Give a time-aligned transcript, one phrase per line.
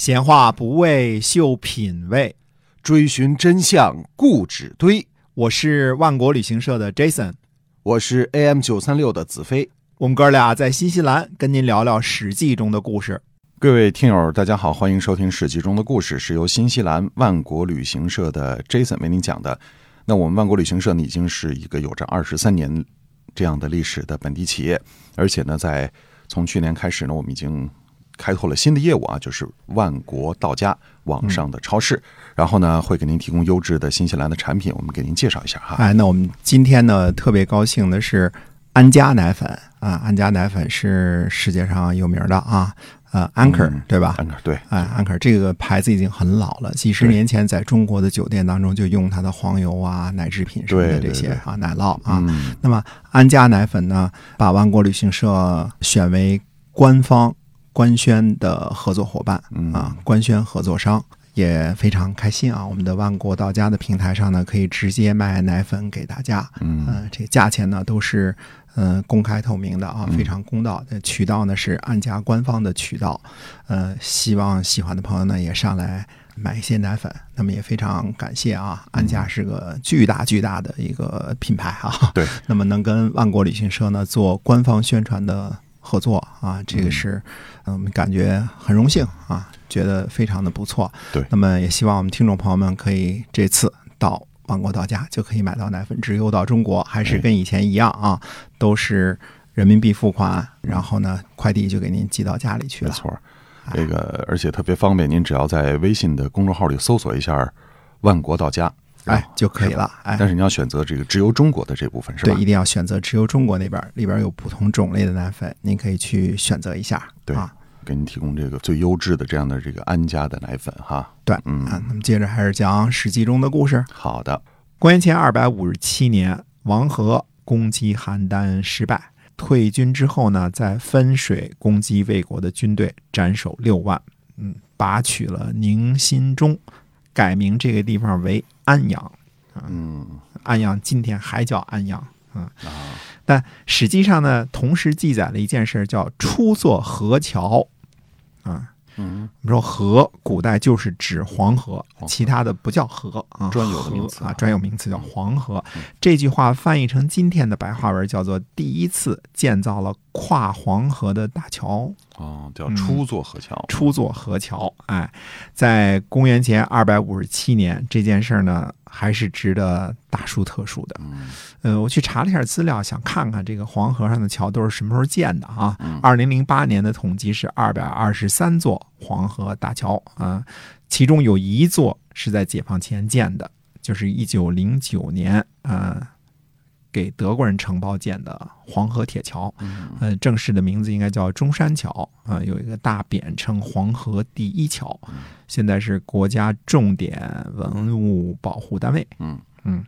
[0.00, 2.34] 闲话不为秀品味，
[2.82, 5.06] 追寻真相固执堆。
[5.34, 7.34] 我是万国旅行社的 Jason，
[7.82, 9.68] 我是 AM 九三六的子飞。
[9.98, 13.20] 我们哥俩在新西兰跟您聊聊《史记》中的故事。
[13.58, 19.60] 各位听友，大家好，欢迎收听《史记》中的故事，是由新西兰万国旅行社的 Jason 为您讲的。
[20.06, 22.82] 那我们万国旅行社呢，已经是一个有着二十三年
[23.34, 24.80] 这样的历史的本地企业，
[25.16, 25.92] 而且呢，在
[26.26, 27.68] 从去年开始呢，我们已经
[28.20, 32.00] 开拓了新的业务啊，就是万国到家网上的超市，
[32.34, 35.76] 然后呢，会给您提供优质的新西兰的产品，我们给您介绍一下哈。
[35.76, 38.30] 哎，那我们今天呢，特别高兴的是
[38.74, 42.74] 安佳奶粉啊，安佳奶粉是世界上有名的啊。
[43.12, 44.14] 呃，安可对吧？
[44.18, 52.22] 安可对，哎，安可这个牌子已经很老了，几十年前在中国的酒店当中就用它的黄油啊、奶制品什么的这些啊奶酪啊。
[52.60, 52.80] 那么
[53.10, 57.34] 安佳奶粉呢，把万国旅行社选为官方
[57.72, 59.42] 官宣的合作伙伴
[59.72, 62.66] 啊，官宣合作商也非常开心啊。
[62.66, 68.34] 我们的万国到家的平台上呢，可以直接卖奶粉给大家，嗯，这价钱呢都是。
[68.76, 70.82] 嗯，公开透明的啊，非常公道。
[71.02, 73.20] 渠道呢是安家官方的渠道。
[73.66, 77.12] 呃，希望喜欢的朋友呢也上来买一些奶粉。
[77.34, 82.12] 那么也非常感谢啊，安家是个巨大巨大的一个品牌啊。
[82.14, 82.24] 对。
[82.46, 85.58] 那么能跟万国旅行社呢做官方宣传的
[85.90, 87.20] 合作啊，这个是
[87.64, 90.92] 我们感觉很荣幸啊，觉得非常的不错。
[91.12, 91.24] 对。
[91.30, 94.24] 那么也希望我们听众朋友们可以这次到。
[94.46, 98.20] 万国到家就可以买到奶粉，直邮到中国，还是跟以前一样啊，
[98.58, 99.16] 都是
[99.54, 102.90] 人民币付款，然后呢，快递就给您寄到家里去了。
[102.90, 103.16] 没错，
[103.72, 107.48] 这个而且特别方便，您只要在微信的公众号里搜索一下
[108.02, 108.72] “万国到家”，
[109.12, 109.90] 哎就可以了。
[110.02, 112.32] 哎，但是你要选择这个直邮中国的这部分是吧？
[112.34, 117.06] 对，一定要选择直邮中国那边，里边有不同种类的奶粉，您可以去选择一下。
[117.24, 117.54] 对啊。
[117.82, 123.82] 给您提供这个最优质的这样的这个安家的奶粉哈，对，嗯，那么接着还是讲《史记》中的故事。
[123.90, 124.40] 好的，
[124.78, 129.02] 公元前二百五十七年，王和攻击邯郸失败，
[129.34, 134.00] 退军之后呢，在分水攻击魏国的军队，斩首六万，
[134.36, 136.56] 嗯，拔取了宁新中，
[137.12, 139.12] 改名这个地方为安阳，
[139.68, 140.06] 嗯，
[140.42, 142.94] 安阳今天还叫安阳，嗯啊。
[143.24, 147.68] 但实际上呢，同时记载了一件事，叫初作河桥，
[148.42, 155.64] 啊，嗯，我们说河，古代就是指黄河，其他的不叫河啊，专有的名词啊，专有名词叫黄河。
[156.00, 164.72] 这句话翻译成今天的白话文叫做第一次建造了跨黄河的大桥，哦，叫初座河桥，初座河桥。
[164.86, 165.10] 哎，
[165.54, 168.72] 在公元前二百五十七年，这件事儿呢。
[168.92, 171.00] 还是值得大书特书的。
[171.62, 175.78] 呃，我去查了一下资料，想看看这个黄河上的桥都是什么时候建的啊？
[176.02, 180.44] 二零零八年的统计是二百二十三座黄河大桥啊，
[180.88, 183.50] 其中有一座是在解放前建的，
[183.80, 186.14] 就是一九零九年啊。
[186.92, 189.54] 给德国人承包建的黄河铁桥，
[190.00, 191.88] 嗯，正式的名字应该叫中山桥
[192.24, 195.00] 啊，有一个大匾称黄河第一桥，
[195.46, 199.84] 现在是国家重点文物保护单位，嗯嗯，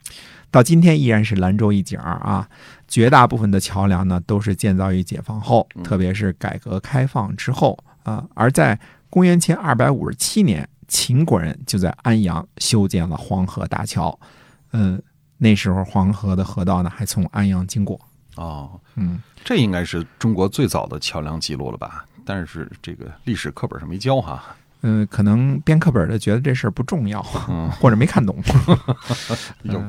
[0.52, 2.48] 到今天依然是兰州一景啊。
[2.86, 8.24] 绝大部分的桥梁呢都是建造于解放后，特别是改革开放之后啊。
[8.34, 8.78] 而在
[9.12, 14.18] 公元前二百五十七年，秦国人就在安阳修建了黄河大桥，
[14.72, 15.00] 嗯。
[15.36, 18.00] 那时候黄河的河道呢，还从安阳经过。
[18.36, 22.06] 哦，嗯，这应该是中国最早的桥梁记录了吧？
[22.24, 24.56] 但是这个历史课本上没教哈。
[24.82, 27.22] 嗯，可能编课本的觉得这事儿不重要，
[27.80, 28.36] 或者没看懂。
[29.62, 29.82] 有。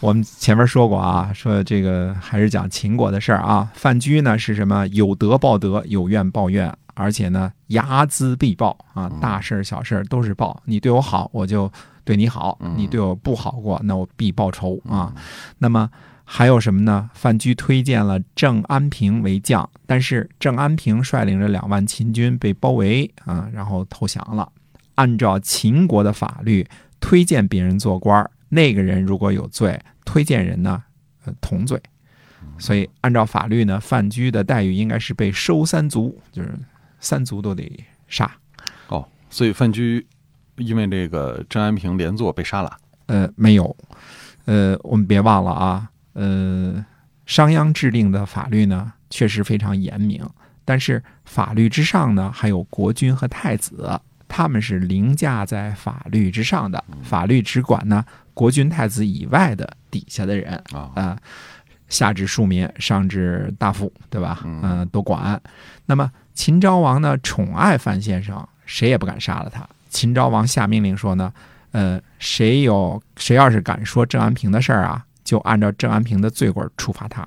[0.00, 3.70] 我们前面说过啊，说这个还是讲秦国的事儿啊。
[3.74, 4.86] 范雎呢是什么？
[4.88, 10.62] 有德报德，有怨报怨，而且呢睚眦必报啊，大事小事都是报。
[10.64, 11.70] 你对我好，我就。
[12.02, 15.14] 对你好，你对我不好过，那我必报仇啊！
[15.58, 15.88] 那么
[16.32, 17.10] 还有什么呢？
[17.12, 24.50] 范雎推荐了郑安平为将，但是郑安平率领着两万秦军被包围啊，然后投降了。
[24.94, 26.64] 按照秦国的法律，
[27.00, 30.80] 推荐别人做官那个人如果有罪，推荐人呢，
[31.24, 31.82] 呃，同罪。
[32.58, 36.56] 所以按照法律呢，范雎的待遇应该是被收三族，就是
[37.00, 37.68] 三族都得
[38.06, 38.30] 杀。
[38.86, 40.06] 哦，所以范雎。
[40.56, 42.76] 因为这个郑安平连坐被杀了，
[43.06, 43.74] 呃，没有，
[44.44, 46.84] 呃，我们别忘了啊，呃，
[47.26, 50.24] 商鞅制定的法律呢，确实非常严明，
[50.64, 58.04] 但是法律之上呢，还有国君和太子，他们是凌驾在法律之上的，法律只管呢
[58.34, 61.16] 国君太子以外的底下的人啊，
[61.88, 64.40] 下至庶民，上至大夫，对吧？
[64.44, 65.40] 嗯，都管。
[65.86, 68.46] 那么秦昭王呢，宠爱范先生。
[68.72, 69.68] 谁也不敢杀了他。
[69.88, 71.32] 秦昭王下命令说呢，
[71.72, 77.26] 呃，谁有谁要是敢说郑安平的事儿啊，就按照郑安平的罪过处罚他。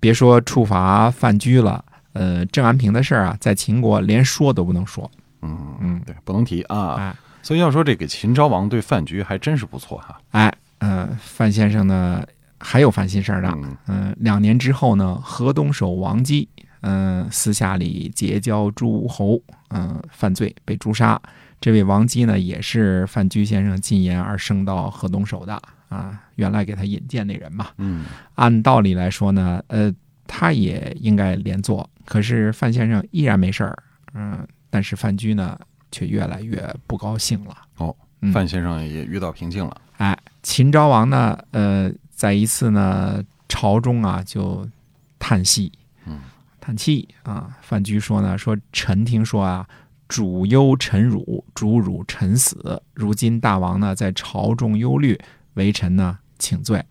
[0.00, 5.10] 别说处罚范雎了，呃，郑安平的事儿啊，在秦国连说都不能说。
[5.42, 6.94] 嗯嗯，对，不能提啊。
[6.94, 10.16] 哎所以要说这个秦昭王对范雎还真是不错哈。
[10.30, 12.24] 哎，呃，范先生呢
[12.60, 13.48] 还有烦心事儿的。
[13.48, 16.48] 嗯嗯、两年之后呢，河东守王姬，
[16.82, 21.20] 嗯、私下里结交诸侯，嗯、犯罪被诛杀。
[21.60, 25.60] 这位王姬呢，也是范雎先生进言而升到河东守的
[25.92, 27.68] 啊，原来给他引荐那人嘛。
[27.78, 28.04] 嗯
[28.34, 29.92] 按道理来说呢，呃，
[30.26, 33.76] 他也应该连坐，可是范先生依然没事儿，
[34.14, 35.58] 嗯、但是范雎呢，
[35.90, 37.56] 却越来越不高兴了。
[37.76, 39.76] 哦，嗯范先生也遇到瓶颈了。
[39.98, 44.66] 哎，秦昭王呢，呃，在一次呢朝中啊，就
[45.18, 45.70] 叹息，
[46.06, 46.20] 嗯，
[46.60, 47.56] 叹气啊。
[47.60, 49.68] 范雎说呢，说臣听说啊，
[50.08, 52.82] 主忧臣辱，主辱臣死。
[52.94, 55.18] 如今大王呢在朝中忧虑，
[55.54, 56.84] 为臣呢请罪。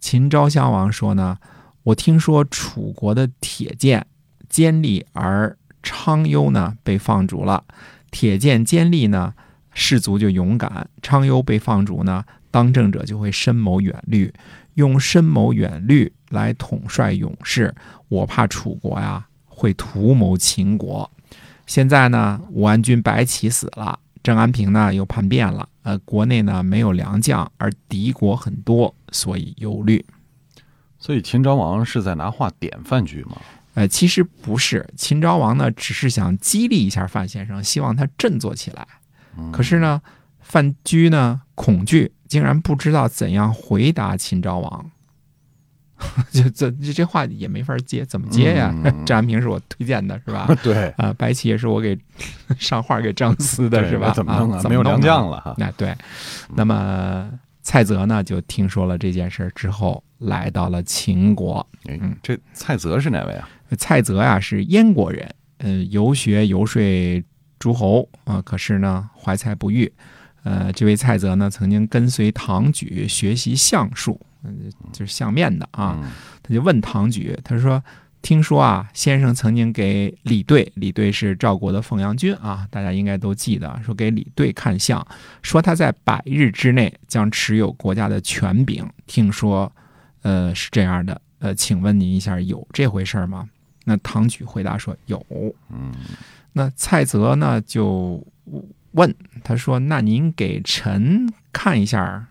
[0.00, 1.38] 秦昭襄王说呢，
[1.84, 4.06] 我听说楚国的铁剑
[4.48, 7.64] 坚利，而昌幽呢被放逐了。
[8.10, 9.34] 铁剑坚利呢，
[9.72, 14.32] 士卒就勇敢；昌幽被放逐呢，当政者就会深谋远虑，
[14.74, 17.74] 用深谋远虑来统帅勇士。
[18.08, 21.10] 我怕楚国呀会图谋秦国。
[21.66, 30.04] 现在呢，武安君白起死了，郑安平呢又叛变了，呃，国内呢没有良将，而敌国很多，所以忧虑。
[30.98, 33.36] 所以秦昭王是在拿话点范雎吗？
[33.74, 38.86] 呃，其实不是，秦昭王呢只是想激励一下范先生，希望他振作起来。
[39.36, 40.00] 嗯可是呢，
[40.40, 44.90] 范雎呢恐惧，竟然不知道怎样回答秦昭王。
[46.32, 48.72] 就这这这话也没法接，怎么接呀？
[48.84, 50.48] 嗯 郑安平是我推荐的，是吧？
[50.62, 51.98] 对，啊、白起也是我给
[52.58, 54.12] 上画给张思的，是吧？
[54.14, 54.62] 怎么弄啊？
[54.68, 55.40] 没有良将了。
[55.40, 55.54] 哈。
[55.58, 55.94] 那对，
[56.54, 57.30] 那么
[57.62, 61.66] 蔡泽呢，就听说了这件事儿之后，来到了秦国。
[61.86, 63.48] 哎嗯，这蔡泽是哪位啊？
[63.78, 66.82] 蔡泽呀、是燕国人，呃，游学游说
[67.58, 69.90] 诸侯啊、可是呢怀才不遇。
[70.44, 75.98] 呃，这位蔡泽呢，曾经跟随唐举学习相术，嗯、就是相面的啊。
[76.02, 76.10] 嗯
[76.42, 77.82] 他就问唐举，他说
[78.20, 85.06] ：“听说啊，先生曾经给李队，李队是赵国的凤阳君啊，大家应该都记得，说给李队看相，
[85.42, 88.88] 说他在百日之内将持有国家的权柄。
[89.06, 89.70] 听说，
[90.22, 93.48] 呃，是这样的，呃，请问您一下，有这回事吗？”
[93.84, 95.24] 那唐举回答说：“有。”
[95.70, 95.92] 嗯
[96.52, 98.22] 那蔡泽呢就
[98.90, 102.26] 问他说：“那您给臣看一下，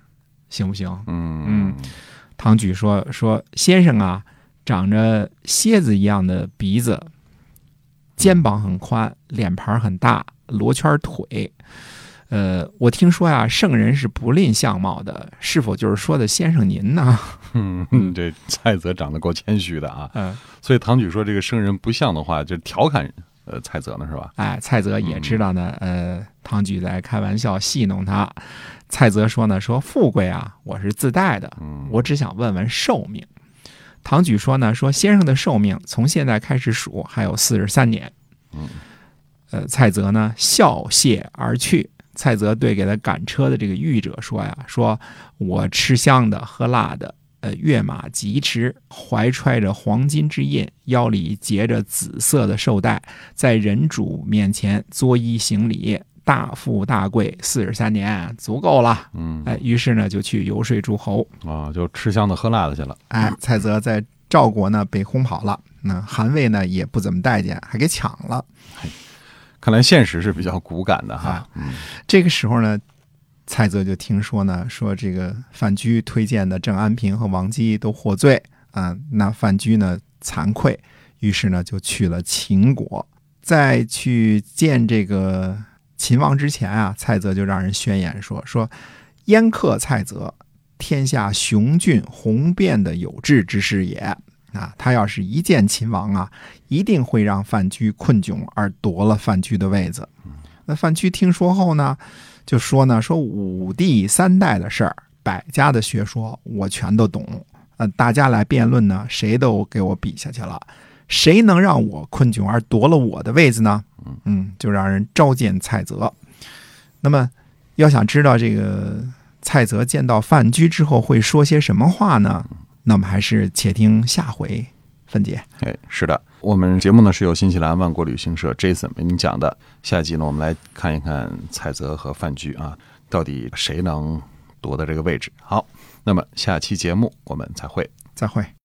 [0.51, 1.74] 行不行？”嗯嗯
[2.38, 4.24] 唐举说：“说先生啊，
[4.63, 7.01] 长着蝎子一样的鼻子，
[8.15, 11.51] 肩膀很宽，脸盘很大，罗圈腿。
[12.30, 17.19] 呃，我听说呀、圣人是不吝相貌的，是否就是说的先生您呢？
[17.53, 20.09] 嗯嗯，这蔡泽长得够谦虚的啊。
[20.15, 23.12] 嗯、所以唐举说这个圣人不像的话，就调侃
[23.44, 24.31] 呃蔡泽呢是吧？
[24.38, 28.30] 哎，蔡泽也知道呢，呃，唐举在开玩笑戏弄他。
[28.89, 33.25] 蔡泽说呢，说富贵啊，我是自带的，嗯，我只想问问寿命。
[34.03, 38.12] 唐举说呢，说先生的寿命从现在开始数还有四十三年。
[38.51, 38.68] 嗯，
[39.51, 41.89] 呃，蔡泽呢笑谢而去。
[42.15, 45.00] 蔡泽对给他赶车的这个御者说呀，说
[45.38, 53.01] 我吃香的喝辣的，呃，跃马疾驰，怀揣着黄金之印，腰里结着紫色的绶带，
[53.34, 55.98] 在人主面前作揖行礼，
[56.31, 59.09] 大富大贵，四十三年足够了。
[59.13, 61.27] 嗯哎，于是呢就去游说诸侯。
[61.45, 62.97] 啊，就吃香的喝辣的去了。
[63.09, 68.45] 哎，蔡泽在赵国呢被轰跑了，那韩魏呢也不怎么待见，还给抢了。
[69.59, 71.47] 看来现实是比较骨感的哈啊。
[71.55, 71.73] 嗯
[72.07, 72.79] 这个时候呢，
[73.45, 80.79] 蔡泽就听说呢，说这个范雎推荐的郑安平和王姬都获罪啊，那范雎呢惭愧，
[81.19, 83.05] 于是呢就去了秦国。
[83.41, 85.57] 在去见这个
[86.01, 88.67] 秦王之前啊，蔡泽就让人宣言说说
[89.25, 90.34] 燕客蔡泽，
[90.79, 93.98] 天下雄俊宏辩的有志之士也。
[94.51, 96.31] 啊，他要是一见秦王啊，
[96.70, 100.10] 一定会让范雎困窘，而夺了范雎的位子。
[100.65, 101.96] 那范雎听说后呢，
[102.48, 107.46] 就说呢，说五帝三代的事儿，百家的学说，我全都懂。
[107.77, 110.60] 呃，大家来辩论呢，谁都给我比下去了，
[111.12, 113.84] 谁能让我困窘而夺了我的位子呢？
[114.24, 116.12] 嗯，就让人召见蔡泽。
[117.01, 117.30] 那么，
[117.75, 119.03] 要想知道这个
[119.41, 122.46] 蔡泽见到范雎之后会说些什么话呢？
[122.84, 124.65] 那么还是且听下回
[125.06, 125.44] 分解。
[125.60, 129.56] 哎，是的，我们节目呢是由新西兰万国旅行社 Jason 为您讲的。
[129.84, 132.75] 下一集呢，我们来看一看蔡泽和范雎啊，
[133.10, 134.20] 到底谁能
[134.62, 135.32] 夺得这个位置？
[135.44, 135.68] 好，
[136.06, 137.88] 那么下期节目我们再会。
[138.15, 138.44] 再会。